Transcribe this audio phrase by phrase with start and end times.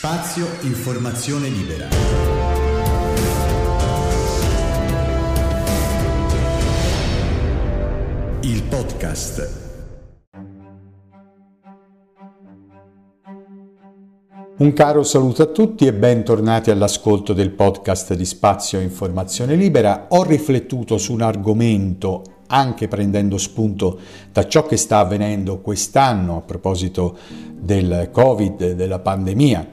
[0.00, 1.88] Spazio Informazione Libera.
[8.42, 9.66] Il podcast.
[14.58, 20.06] Un caro saluto a tutti e bentornati all'ascolto del podcast di Spazio Informazione Libera.
[20.10, 23.98] Ho riflettuto su un argomento anche prendendo spunto
[24.32, 27.16] da ciò che sta avvenendo quest'anno a proposito
[27.54, 29.68] del Covid, della pandemia.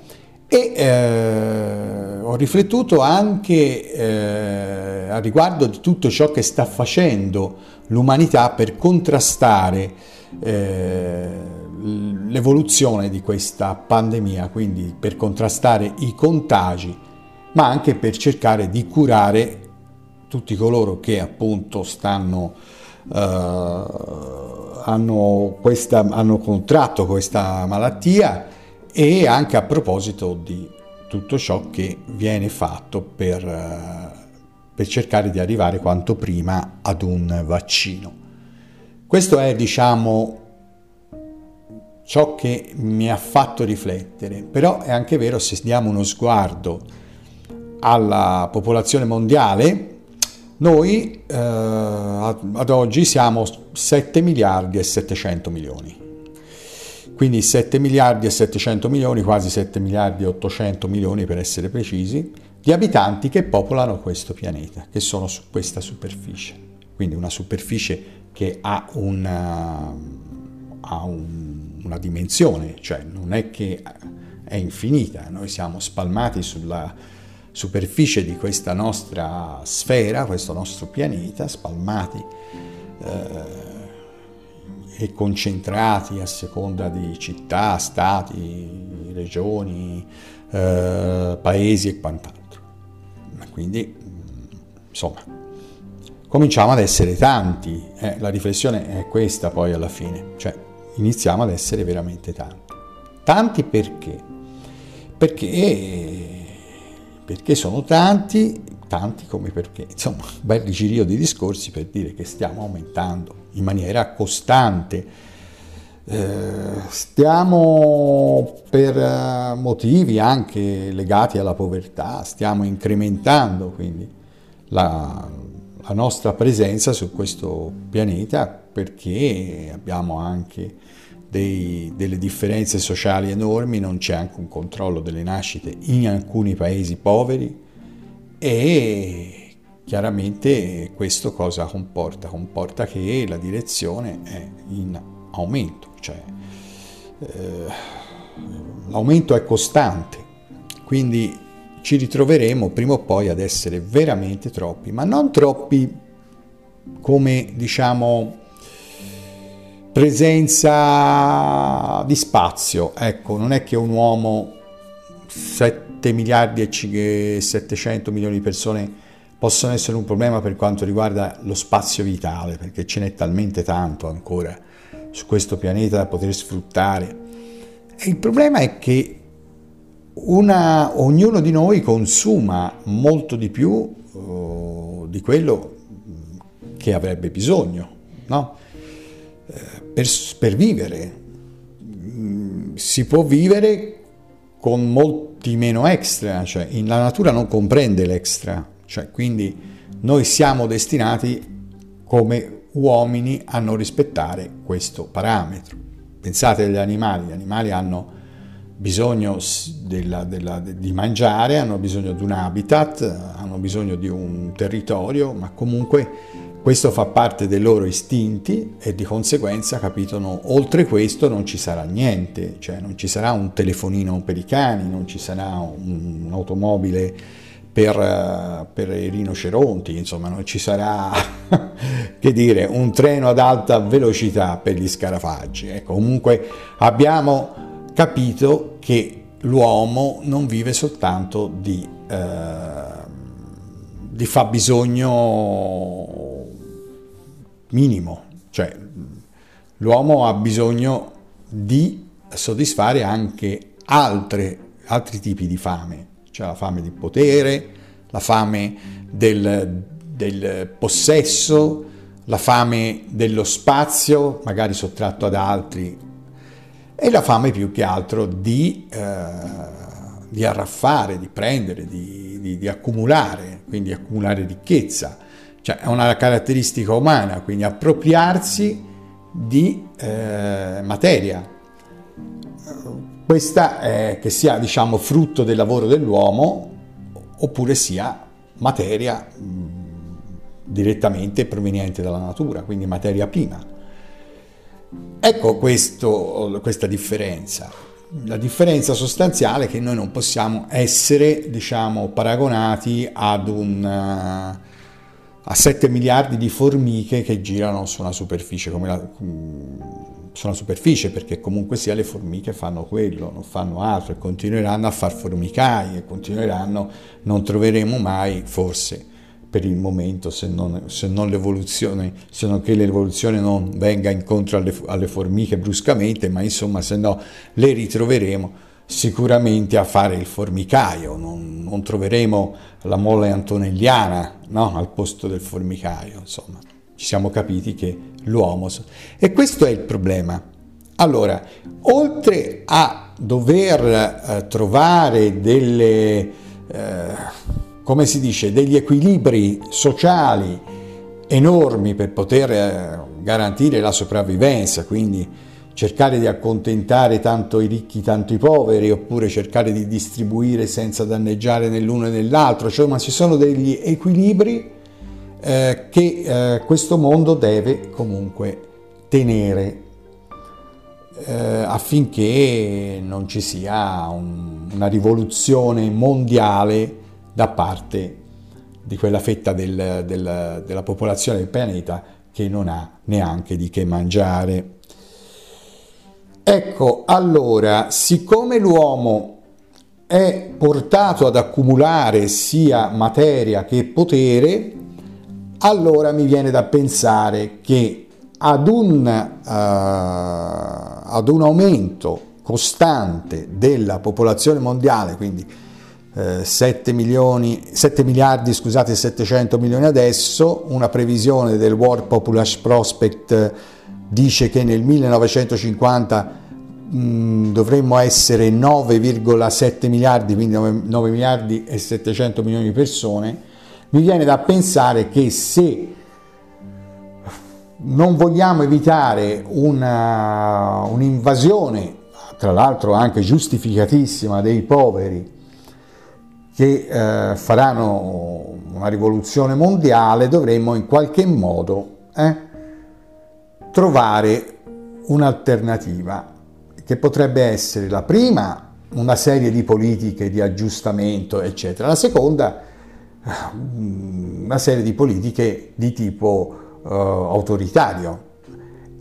[0.48, 7.56] E eh, ho riflettuto anche eh, a riguardo di tutto ciò che sta facendo
[7.88, 9.94] l'umanità per contrastare
[10.40, 11.30] eh,
[12.28, 16.98] l'evoluzione di questa pandemia, quindi per contrastare i contagi,
[17.54, 19.65] ma anche per cercare di curare
[20.28, 22.54] tutti coloro che appunto stanno
[23.14, 23.86] eh,
[24.88, 28.48] hanno, questa, hanno contratto questa malattia
[28.92, 30.70] e anche a proposito di
[31.08, 34.12] tutto ciò che viene fatto per, eh,
[34.74, 38.24] per cercare di arrivare quanto prima ad un vaccino.
[39.08, 40.40] Questo è, diciamo,
[42.06, 46.80] ciò che mi ha fatto riflettere, però è anche vero se diamo uno sguardo
[47.80, 49.95] alla popolazione mondiale,
[50.58, 56.04] noi eh, ad oggi siamo 7 miliardi e 700 milioni
[57.16, 62.34] quindi 7 miliardi e 700 milioni, quasi 7 miliardi e 800 milioni per essere precisi,
[62.62, 66.56] di abitanti che popolano questo pianeta, che sono su questa superficie.
[66.94, 68.04] Quindi una superficie
[68.34, 69.94] che ha una,
[70.82, 73.82] ha un, una dimensione, cioè non è che
[74.44, 76.94] è infinita, noi siamo spalmati sulla
[77.56, 82.24] superficie di questa nostra sfera, questo nostro pianeta, spalmati.
[83.02, 83.74] Eh,
[84.98, 90.06] e concentrati a seconda di città, stati, regioni,
[90.52, 92.62] eh, paesi e quant'altro.
[93.52, 93.96] Quindi,
[94.90, 95.24] insomma,
[96.28, 97.82] cominciamo ad essere tanti.
[97.98, 100.54] Eh, la riflessione è questa poi alla fine, cioè
[100.96, 102.74] iniziamo ad essere veramente tanti.
[103.24, 104.18] Tanti perché?
[105.18, 105.46] Perché,
[107.26, 112.24] perché sono tanti, tanti come perché, insomma, un bel rigirio di discorsi per dire che
[112.24, 115.34] stiamo aumentando in maniera costante.
[116.08, 124.08] Eh, stiamo per eh, motivi anche legati alla povertà, stiamo incrementando quindi
[124.68, 125.28] la,
[125.82, 130.76] la nostra presenza su questo pianeta perché abbiamo anche
[131.30, 136.96] dei, delle differenze sociali enormi, non c'è anche un controllo delle nascite in alcuni paesi
[136.96, 137.64] poveri
[138.38, 139.46] e
[139.86, 142.28] Chiaramente questo cosa comporta?
[142.28, 145.00] Comporta che la direzione è in
[145.34, 146.20] aumento, cioè
[147.20, 147.66] eh,
[148.88, 150.18] l'aumento è costante,
[150.86, 151.38] quindi
[151.82, 155.96] ci ritroveremo prima o poi ad essere veramente troppi, ma non troppi
[157.00, 158.38] come diciamo
[159.96, 161.64] presenza
[162.06, 164.52] di spazio, ecco, non è che un uomo
[165.26, 168.92] 7 miliardi e 700 milioni di persone
[169.40, 174.10] possono essere un problema per quanto riguarda lo spazio vitale, perché ce n'è talmente tanto
[174.10, 174.60] ancora
[175.12, 177.18] su questo pianeta da poter sfruttare.
[177.96, 179.20] E il problema è che
[180.16, 185.74] una, ognuno di noi consuma molto di più uh, di quello
[186.76, 187.90] che avrebbe bisogno,
[188.26, 188.64] no?
[189.94, 190.08] Per,
[190.40, 191.24] per vivere.
[191.84, 194.00] Mm, si può vivere
[194.60, 199.56] con molti meno extra, cioè la natura non comprende l'extra, cioè, quindi
[200.02, 201.54] noi siamo destinati
[202.04, 205.78] come uomini a non rispettare questo parametro.
[206.20, 208.14] Pensate agli animali, gli animali hanno
[208.78, 209.38] bisogno
[209.84, 215.52] della, della, di mangiare, hanno bisogno di un habitat, hanno bisogno di un territorio, ma
[215.52, 216.10] comunque
[216.66, 221.60] questo fa parte dei loro istinti e di conseguenza, capito, no, oltre questo non ci
[221.60, 227.14] sarà niente, cioè non ci sarà un telefonino per i cani, non ci sarà un'automobile
[227.72, 231.12] per, per, i rinoceronti, insomma non ci sarà
[232.18, 235.68] che dire, un treno ad alta velocità per gli scarafaggi.
[235.68, 236.50] Ecco, comunque
[236.80, 243.04] abbiamo capito che l'uomo non vive soltanto di, eh,
[244.10, 246.24] di fabbisogno
[247.76, 248.76] minimo, cioè
[249.78, 251.12] l'uomo ha bisogno
[251.48, 257.70] di soddisfare anche altre, altri tipi di fame cioè la fame di potere,
[258.10, 258.76] la fame
[259.10, 261.86] del, del possesso,
[262.26, 265.98] la fame dello spazio, magari sottratto ad altri,
[266.94, 269.28] e la fame più che altro di, eh,
[270.28, 275.18] di arraffare, di prendere, di, di, di accumulare, quindi accumulare ricchezza.
[275.66, 278.86] Cioè è una caratteristica umana, quindi appropriarsi
[279.32, 281.44] di eh, materia.
[283.26, 286.72] Questa è che sia diciamo frutto del lavoro dell'uomo
[287.40, 288.28] oppure sia
[288.60, 289.28] materia
[290.64, 293.60] direttamente proveniente dalla natura, quindi materia prima.
[295.20, 297.72] Ecco questo, questa differenza.
[298.26, 304.62] La differenza sostanziale è che noi non possiamo essere, diciamo, paragonati ad un,
[305.48, 309.10] a 7 miliardi di formiche che girano su una superficie come la,
[310.34, 314.88] su una superficie perché comunque sia le formiche fanno quello, non fanno altro e continueranno
[314.88, 316.90] a far formicai e continueranno,
[317.24, 319.14] non troveremo mai forse
[319.48, 324.58] per il momento, se non, se non l'evoluzione, se non che l'evoluzione non venga incontro
[324.58, 327.22] alle, alle formiche bruscamente, ma insomma se no
[327.54, 334.76] le ritroveremo sicuramente a fare il formicaio, non, non troveremo la molle antonelliana no?
[334.76, 336.60] al posto del formicaio, insomma
[336.96, 338.70] ci siamo capiti che l'uomo...
[339.20, 340.42] E questo è il problema.
[340.98, 341.44] Allora,
[341.82, 346.32] oltre a dover eh, trovare delle...
[346.68, 347.54] Eh,
[347.84, 350.60] come si dice, degli equilibri sociali
[351.28, 355.28] enormi per poter eh, garantire la sopravvivenza, quindi
[355.76, 361.70] cercare di accontentare tanto i ricchi tanto i poveri, oppure cercare di distribuire senza danneggiare
[361.70, 364.72] né l'uno né l'altro, cioè, ma ci sono degli equilibri
[365.42, 366.24] eh, che
[366.56, 368.60] eh, questo mondo deve comunque
[369.10, 369.84] tenere
[371.26, 378.24] eh, affinché non ci sia un, una rivoluzione mondiale da parte
[378.82, 383.86] di quella fetta del, del, della popolazione del pianeta che non ha neanche di che
[383.86, 384.75] mangiare.
[386.48, 389.40] Ecco, allora, siccome l'uomo
[390.06, 394.74] è portato ad accumulare sia materia che potere,
[395.58, 398.06] allora mi viene da pensare che
[398.38, 405.44] ad un, uh, ad un aumento costante della popolazione mondiale, quindi
[406.44, 413.54] 7, milioni, 7 miliardi scusate, 700 milioni adesso, una previsione del World Population Prospect
[414.08, 416.32] dice che nel 1950
[416.90, 423.54] mh, dovremmo essere 9,7 miliardi, quindi 9, 9 miliardi e 700 milioni di persone,
[423.90, 425.94] mi viene da pensare che se
[427.78, 431.96] non vogliamo evitare una, un'invasione,
[432.38, 435.34] tra l'altro anche giustificatissima, dei poveri
[436.56, 442.45] che eh, faranno una rivoluzione mondiale, dovremmo in qualche modo eh,
[443.76, 444.60] trovare
[445.08, 446.34] un'alternativa
[446.86, 452.62] che potrebbe essere la prima una serie di politiche di aggiustamento, eccetera, la seconda
[453.54, 458.24] mm, una serie di politiche di tipo uh, autoritario.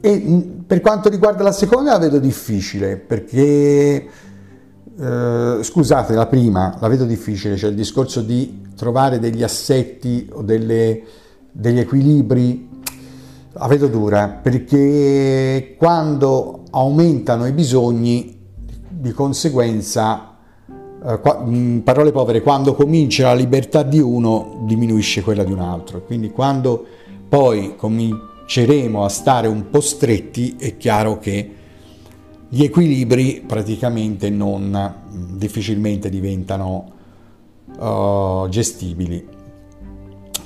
[0.01, 4.09] E mm, per quanto riguarda la seconda la vedo difficile perché
[4.99, 10.43] eh, scusate, la prima la vedo difficile, cioè il discorso di trovare degli assetti o
[10.43, 11.01] delle,
[11.53, 12.74] degli equilibri
[13.55, 18.37] la vedo dura perché quando aumentano i bisogni
[18.89, 20.37] di conseguenza
[20.67, 26.03] eh, in parole povere quando comincia la libertà di uno diminuisce quella di un altro
[26.03, 26.85] quindi quando
[27.29, 31.51] poi cominceremo a stare un po' stretti è chiaro che
[32.55, 36.93] gli equilibri praticamente non difficilmente diventano
[37.79, 39.27] uh, gestibili.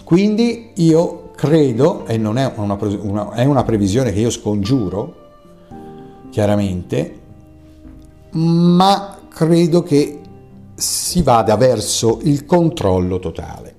[0.05, 5.14] Quindi io credo, e non è una, una, è una previsione che io scongiuro,
[6.30, 7.21] chiaramente,
[8.33, 10.18] ma credo che
[10.75, 13.75] si vada verso il controllo totale.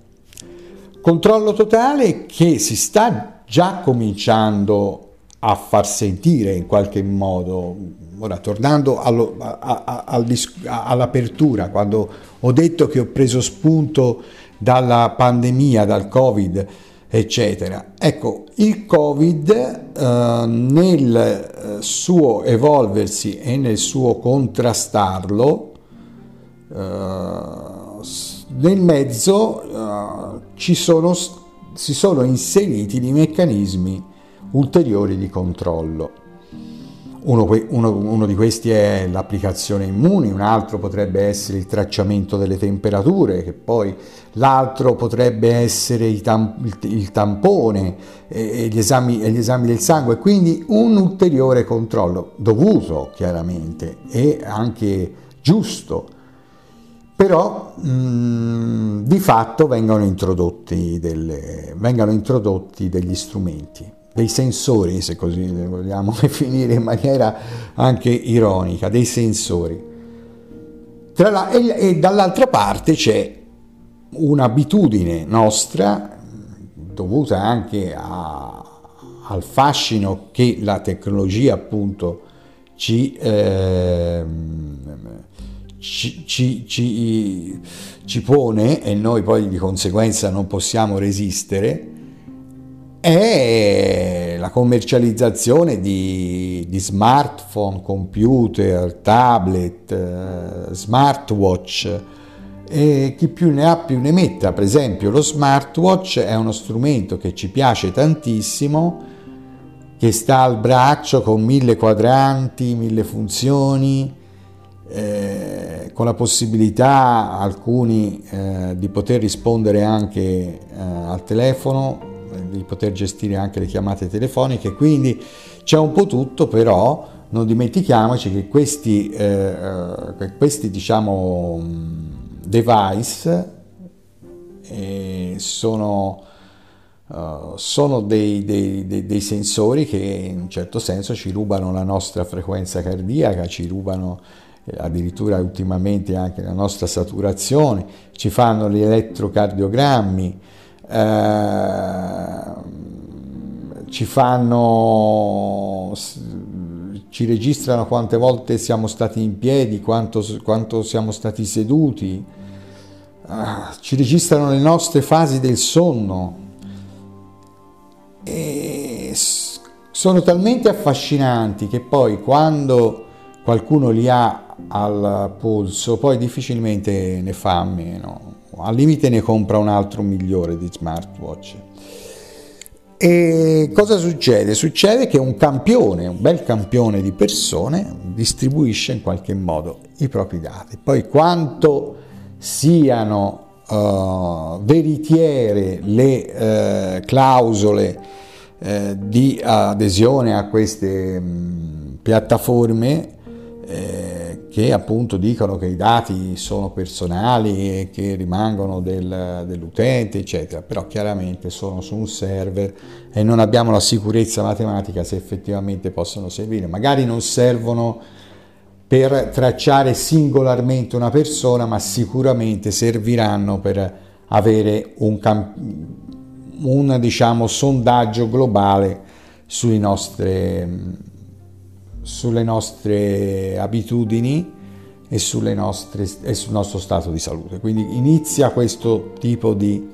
[1.02, 5.08] Controllo totale che si sta già cominciando
[5.40, 7.76] a far sentire in qualche modo.
[8.20, 14.24] Ora, tornando allo, a, a, a, all'apertura, quando ho detto che ho preso spunto
[14.58, 16.68] dalla pandemia, dal Covid,
[17.10, 17.94] eccetera.
[17.98, 19.50] Ecco, il Covid
[19.98, 25.72] eh, nel eh, suo evolversi e nel suo contrastarlo,
[26.72, 27.42] eh,
[28.58, 31.16] nel mezzo eh, ci sono,
[31.74, 34.06] si sono inseriti dei meccanismi
[34.52, 36.12] ulteriori di controllo.
[37.30, 42.58] Uno, uno, uno, di questi è l'applicazione immuni, un altro potrebbe essere il tracciamento delle
[42.58, 43.96] temperature, che poi
[44.34, 47.96] l'altro potrebbe essere tam, il, il, tampone
[48.28, 53.98] e, e, gli esami, e, gli esami, del sangue, quindi un ulteriore controllo dovuto chiaramente
[54.10, 56.08] e anche giusto,
[57.16, 65.16] però mh, mm, di fatto vengono introdotti, delle, vengono introdotti degli strumenti, dei sensori, se
[65.16, 67.36] così vogliamo definire in maniera
[67.74, 69.88] anche ironica, dei sensori.
[71.16, 73.38] La, e, e dall'altra parte c'è
[74.12, 76.18] un'abitudine nostra,
[76.74, 78.64] dovuta anche a,
[79.28, 82.22] al fascino che la tecnologia appunto
[82.76, 84.26] ci, eh,
[85.78, 87.60] ci, ci, ci,
[88.06, 91.99] ci pone e noi poi di conseguenza non possiamo resistere,
[93.00, 102.02] è la commercializzazione di, di smartphone, computer, tablet, eh, smartwatch
[102.70, 104.54] e chi più ne ha più ne metta.
[104.54, 109.02] Per esempio lo smartwatch è uno strumento che ci piace tantissimo,
[109.98, 114.16] che sta al braccio con mille quadranti, mille funzioni,
[114.88, 122.09] eh, con la possibilità alcuni eh, di poter rispondere anche eh, al telefono,
[122.50, 125.22] di poter gestire anche le chiamate telefoniche, quindi
[125.64, 129.56] c'è un po' tutto, però non dimentichiamoci che questi, eh,
[130.20, 131.62] eh, questi diciamo,
[132.46, 133.58] device
[134.70, 136.24] eh, sono,
[137.08, 141.84] uh, sono dei, dei, dei, dei, sensori che in un certo senso ci rubano la
[141.84, 144.20] nostra frequenza cardiaca, ci rubano
[144.64, 150.40] eh, addirittura ultimamente anche la nostra saturazione, ci fanno gli elettrocardiogrammi,
[153.90, 155.94] ci fanno
[157.10, 162.24] ci registrano quante volte siamo stati in piedi, quanto, quanto siamo stati seduti,
[163.28, 166.48] ah, ci registrano le nostre fasi del sonno.
[168.24, 169.12] E
[169.92, 173.06] sono talmente affascinanti che poi quando
[173.44, 178.39] qualcuno li ha al polso, poi difficilmente ne fa a meno.
[178.64, 181.56] Al limite ne compra un altro migliore di smartwatch.
[183.02, 184.54] E cosa succede?
[184.54, 190.42] Succede che un campione, un bel campione di persone, distribuisce in qualche modo i propri
[190.42, 190.78] dati.
[190.84, 191.96] Poi quanto
[192.38, 198.00] siano uh, veritiere le uh, clausole
[198.58, 203.19] uh, di adesione a queste mh, piattaforme,
[204.50, 210.88] che appunto dicono che i dati sono personali e che rimangono del, dell'utente, eccetera, però
[210.88, 212.74] chiaramente sono su un server
[213.12, 216.66] e non abbiamo la sicurezza matematica se effettivamente possono servire.
[216.66, 218.02] Magari non servono
[218.88, 223.98] per tracciare singolarmente una persona, ma sicuramente serviranno per
[224.30, 225.56] avere un, camp-
[226.62, 229.02] un diciamo, sondaggio globale
[229.46, 230.68] sulle nostre
[232.10, 234.52] sulle nostre abitudini
[235.08, 235.22] e,
[235.54, 237.60] nostre, e, sul nostro stato di salute.
[237.60, 239.88] Quindi inizia questo tipo di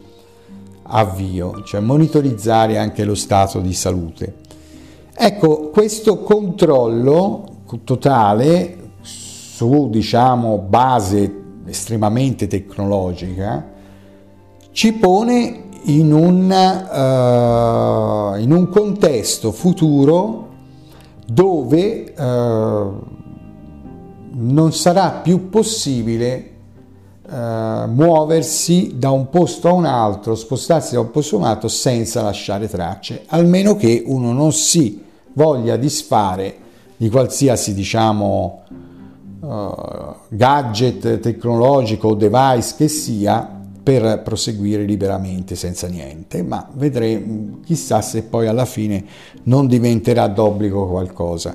[0.84, 4.36] avvio, cioè monitorizzare anche lo stato di salute.
[5.14, 7.44] Ecco, questo controllo
[7.84, 13.74] totale su diciamo base estremamente tecnologica
[14.72, 20.45] ci pone in un, uh, in un contesto futuro
[21.26, 22.88] dove eh,
[24.38, 26.52] non sarà più possibile
[27.28, 31.68] eh, muoversi da un posto a un altro, spostarsi da un posto a un altro
[31.68, 35.04] senza lasciare tracce, almeno che uno non si
[35.34, 36.64] voglia disfare
[36.98, 38.64] di qualsiasi diciamo
[39.42, 48.02] uh, gadget tecnologico o device che sia per proseguire liberamente senza niente, ma vedremo, chissà
[48.02, 49.06] se poi alla fine
[49.44, 51.54] non diventerà d'obbligo qualcosa.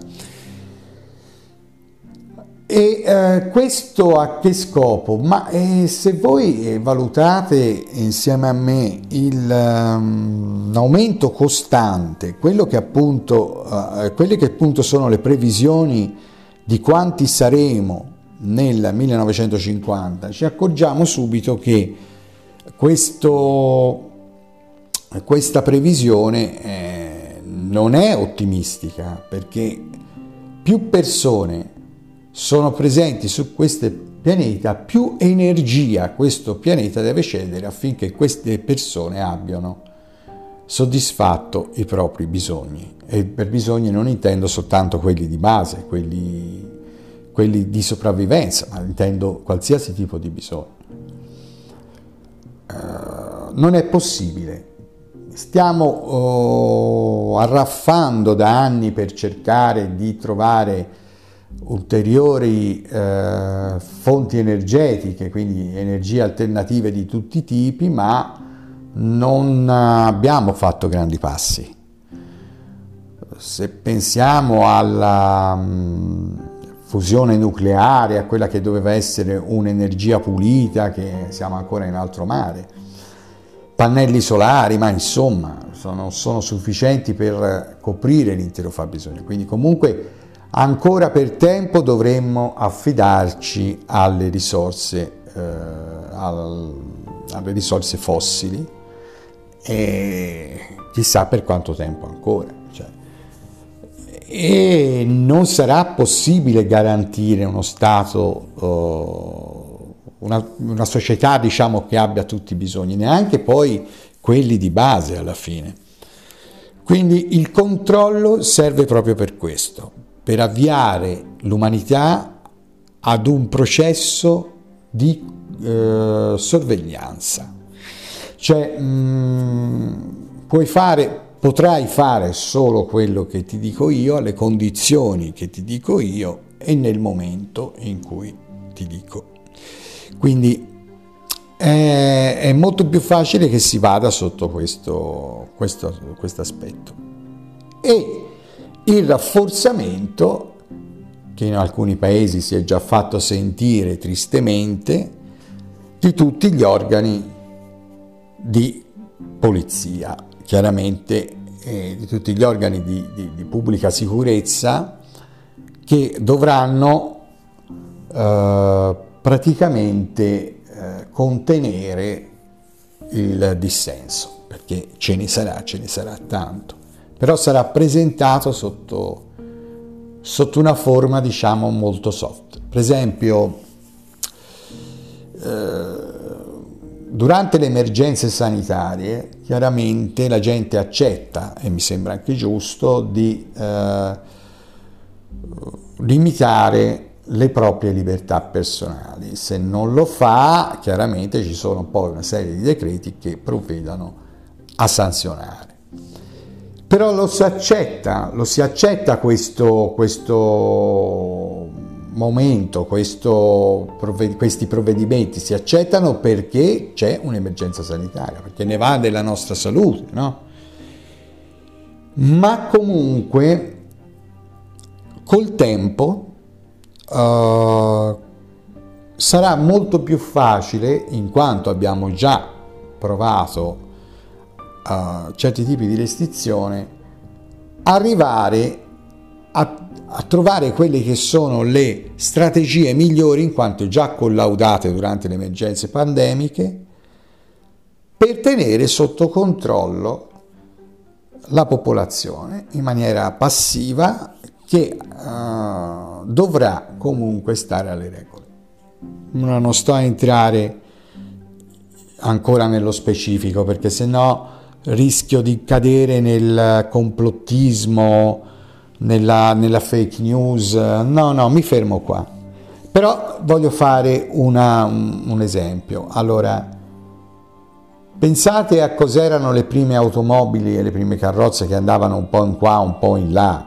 [2.66, 5.16] E eh, questo a che scopo?
[5.16, 13.66] Ma eh, se voi valutate insieme a me il, um, aumento costante, quello che appunto,
[13.68, 16.16] uh, quelle che appunto sono le previsioni
[16.62, 18.04] di quanti saremo
[18.42, 21.96] nel 1950, ci accorgiamo subito che
[22.76, 24.10] questo,
[25.24, 29.80] questa previsione eh, non è ottimistica perché
[30.62, 31.78] più persone
[32.30, 33.90] sono presenti su questo
[34.20, 39.82] pianeta, più energia questo pianeta deve cedere affinché queste persone abbiano
[40.66, 42.96] soddisfatto i propri bisogni.
[43.06, 46.64] E per bisogni non intendo soltanto quelli di base, quelli,
[47.32, 50.78] quelli di sopravvivenza, ma intendo qualsiasi tipo di bisogno.
[52.70, 54.66] Eh, non è possibile.
[55.32, 60.88] Stiamo oh, arraffando da anni per cercare di trovare
[61.64, 68.38] ulteriori eh, fonti energetiche, quindi energie alternative di tutti i tipi, ma
[68.92, 71.76] non abbiamo fatto grandi passi.
[73.36, 76.59] Se pensiamo alla mh,
[76.90, 82.66] fusione nucleare, a quella che doveva essere un'energia pulita, che siamo ancora in altro mare,
[83.76, 89.22] pannelli solari, ma insomma sono, sono sufficienti per coprire l'intero fabbisogno.
[89.22, 90.10] Quindi comunque
[90.50, 96.74] ancora per tempo dovremmo affidarci alle risorse, eh, al,
[97.30, 98.66] alle risorse fossili
[99.62, 100.60] e
[100.92, 102.59] chissà per quanto tempo ancora.
[104.32, 112.52] E non sarà possibile garantire uno Stato, uh, una, una società diciamo, che abbia tutti
[112.52, 113.84] i bisogni, neanche poi
[114.20, 115.74] quelli di base alla fine.
[116.84, 119.90] Quindi il controllo serve proprio per questo,
[120.22, 122.40] per avviare l'umanità
[123.00, 124.52] ad un processo
[124.90, 125.24] di
[125.62, 127.54] eh, sorveglianza.
[128.36, 129.92] Cioè, mh, mm,
[130.46, 135.98] puoi fare, potrai fare solo quello che ti dico io, alle condizioni che ti dico
[135.98, 138.36] io e nel momento in cui
[138.74, 139.24] ti dico.
[140.18, 140.68] Quindi
[141.56, 146.94] è, è molto più facile che si vada sotto questo, questo, questo aspetto.
[147.80, 148.24] E
[148.84, 150.54] il rafforzamento,
[151.34, 155.18] che in alcuni paesi si è già fatto sentire tristemente,
[155.98, 157.22] di tutti gli organi
[158.36, 158.84] di
[159.38, 160.16] polizia,
[160.50, 164.98] chiaramente eh, di tutti gli organi di, di, di pubblica sicurezza
[165.84, 167.20] che dovranno
[168.12, 170.24] eh, praticamente
[170.64, 172.28] eh, contenere
[173.10, 176.78] il dissenso, perché ce ne sarà, ce ne sarà tanto
[177.16, 179.26] però sarà presentato sotto,
[180.22, 182.60] sotto una forma diciamo molto soft.
[182.68, 183.60] Per esempio,
[185.38, 186.09] eh,
[187.10, 194.18] durante le emergenze sanitarie chiaramente la gente accetta, e mi sembra anche giusto, di eh,
[195.98, 199.36] limitare le proprie libertà personali.
[199.36, 204.14] Se non lo fa, chiaramente ci sono poi una serie di decreti che provvedano
[204.76, 205.68] a sanzionare.
[206.86, 211.68] Però lo si accetta, lo si accetta questo, questo
[212.12, 213.96] momento, questo,
[214.36, 220.48] questi provvedimenti, si accettano perché c'è un'emergenza sanitaria, perché ne va della nostra salute, no?
[222.14, 223.76] Ma comunque
[225.24, 226.34] col tempo
[227.08, 228.18] uh,
[229.16, 232.48] sarà molto più facile, in quanto abbiamo già
[232.98, 233.88] provato
[234.82, 236.98] a certi tipi di restrizione,
[237.84, 238.88] arrivare
[239.52, 245.34] a, a, trovare quelle che sono le strategie migliori, in quanto già collaudate durante le
[245.34, 246.84] emergenze pandemiche,
[248.16, 250.28] per tenere sotto controllo
[251.48, 254.34] la popolazione in maniera passiva
[254.66, 258.44] che uh, dovrà comunque stare alle regole.
[259.32, 260.80] Non sto a entrare
[262.20, 268.42] ancora nello specifico perché se no rischio di cadere nel complottismo,
[269.00, 270.74] nella, nella, fake news.
[270.74, 272.26] No, no, mi fermo qua.
[272.90, 276.06] Però voglio fare una, un, esempio.
[276.10, 276.66] Allora,
[278.18, 282.56] pensate a cos'erano le prime automobili e le prime carrozze che andavano un po' in
[282.56, 283.66] qua, un po' in là,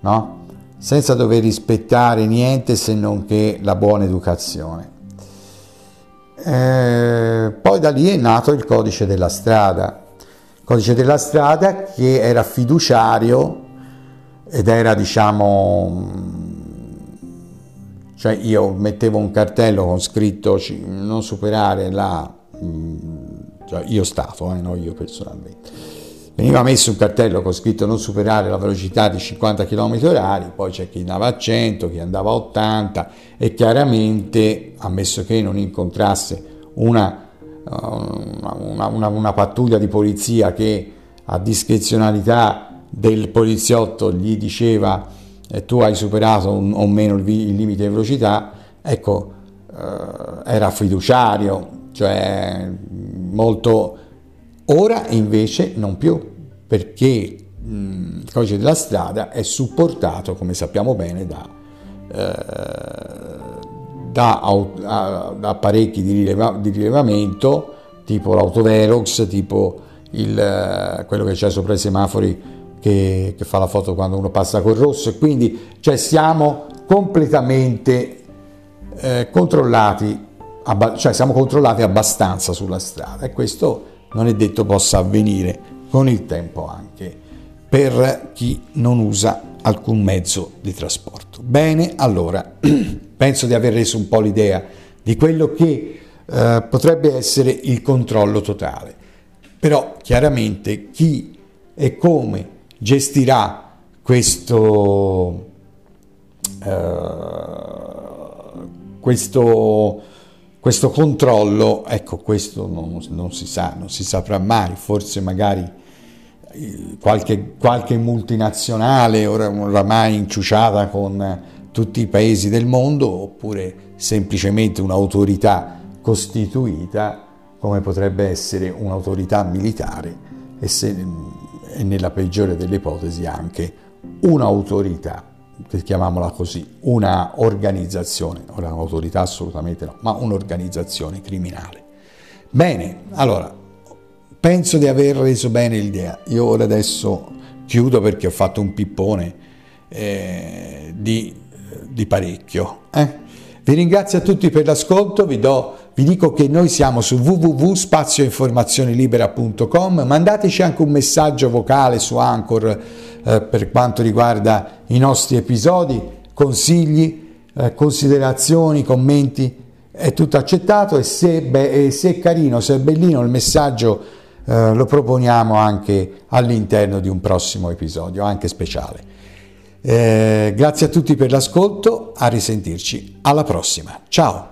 [0.00, 0.40] no?
[0.78, 4.90] Senza dover rispettare niente se non che la buona educazione.
[6.44, 10.02] Eh, poi da lì è nato il codice della strada
[10.64, 13.70] codice della strada che era fiduciario
[14.52, 16.10] ed era diciamo
[18.16, 22.30] cioè io mettevo un cartello con scritto non superare la
[23.66, 25.70] cioè io stato eh, non io personalmente.
[26.34, 30.70] Veniva messo un cartello con scritto non superare la velocità di 50 km orari poi
[30.70, 36.60] c'è chi andava a 100 chi andava a 80 e chiaramente ammesso che non incontrasse
[36.74, 37.28] una
[37.64, 40.92] una, una, una pattuglia di polizia che
[41.24, 45.08] a discrezionalità del poliziotto gli diceva
[45.48, 48.52] eh, tu hai superato un, o meno il, il, limite di velocità,
[48.82, 49.32] ecco,
[49.70, 52.70] eh, era fiduciario, cioè
[53.30, 53.98] molto...
[54.66, 56.20] Ora invece non più,
[56.66, 61.48] perché mh, il codice della strada è supportato, come sappiamo bene, da...
[62.12, 63.50] Eh,
[64.12, 64.42] da,
[65.40, 67.74] da apparecchi di, rileva, di, rilevamento
[68.04, 72.38] tipo l'autovelox, tipo il, eh, quello che c'è sopra i semafori
[72.82, 78.22] che, che, fa la foto quando uno passa col rosso e quindi cioè, siamo completamente
[78.96, 80.26] eh, controllati,
[80.96, 86.26] cioè siamo controllati abbastanza sulla strada e questo non è detto possa avvenire con il
[86.26, 87.16] tempo anche
[87.68, 91.40] per chi non usa alcun mezzo di trasporto.
[91.40, 92.56] Bene, allora
[93.16, 94.62] penso di aver reso un po' l'idea
[95.00, 98.94] di quello che eh, potrebbe essere il controllo totale.
[99.60, 101.38] Però chiaramente chi
[101.74, 102.51] e come
[102.82, 103.70] gestirà
[104.02, 105.50] questo,
[106.64, 107.02] eh,
[108.98, 110.02] questo,
[110.58, 115.64] questo controllo, ecco questo non, non, si sa, non si saprà mai, forse magari
[116.50, 121.40] eh, qualche, qualche multinazionale oramai inciuciata con
[121.70, 127.26] tutti i paesi del mondo oppure semplicemente un'autorità costituita
[127.60, 130.92] come potrebbe essere un'autorità militare e, se,
[131.78, 133.72] nella peggiore delle ipotesi anche
[134.20, 135.24] un'autorità,
[135.82, 141.82] chiamiamola così, una organizzazione, un'autorità assolutamente no, ma un'organizzazione criminale.
[142.50, 143.54] Bene, allora,
[144.38, 146.18] penso di aver reso bene l'idea.
[146.26, 147.30] Io ora adesso
[147.64, 149.34] chiudo perché ho fatto un pippone
[149.88, 151.34] eh, di,
[151.88, 152.80] di, parecchio.
[152.92, 153.20] Eh?
[153.62, 160.04] Vi ringrazio a tutti per l'ascolto, vi do vi dico che noi siamo su www.spazioinformazionelibera.com,
[160.06, 162.80] mandateci anche un messaggio vocale su Anchor
[163.24, 166.00] eh, per quanto riguarda i nostri episodi,
[166.32, 169.54] consigli, eh, considerazioni, commenti,
[169.90, 174.02] è tutto accettato e se, beh, se è carino, se è bellino il messaggio
[174.46, 179.10] eh, lo proponiamo anche all'interno di un prossimo episodio, anche speciale.
[179.82, 184.51] Eh, grazie a tutti per l'ascolto, a risentirci, alla prossima, ciao!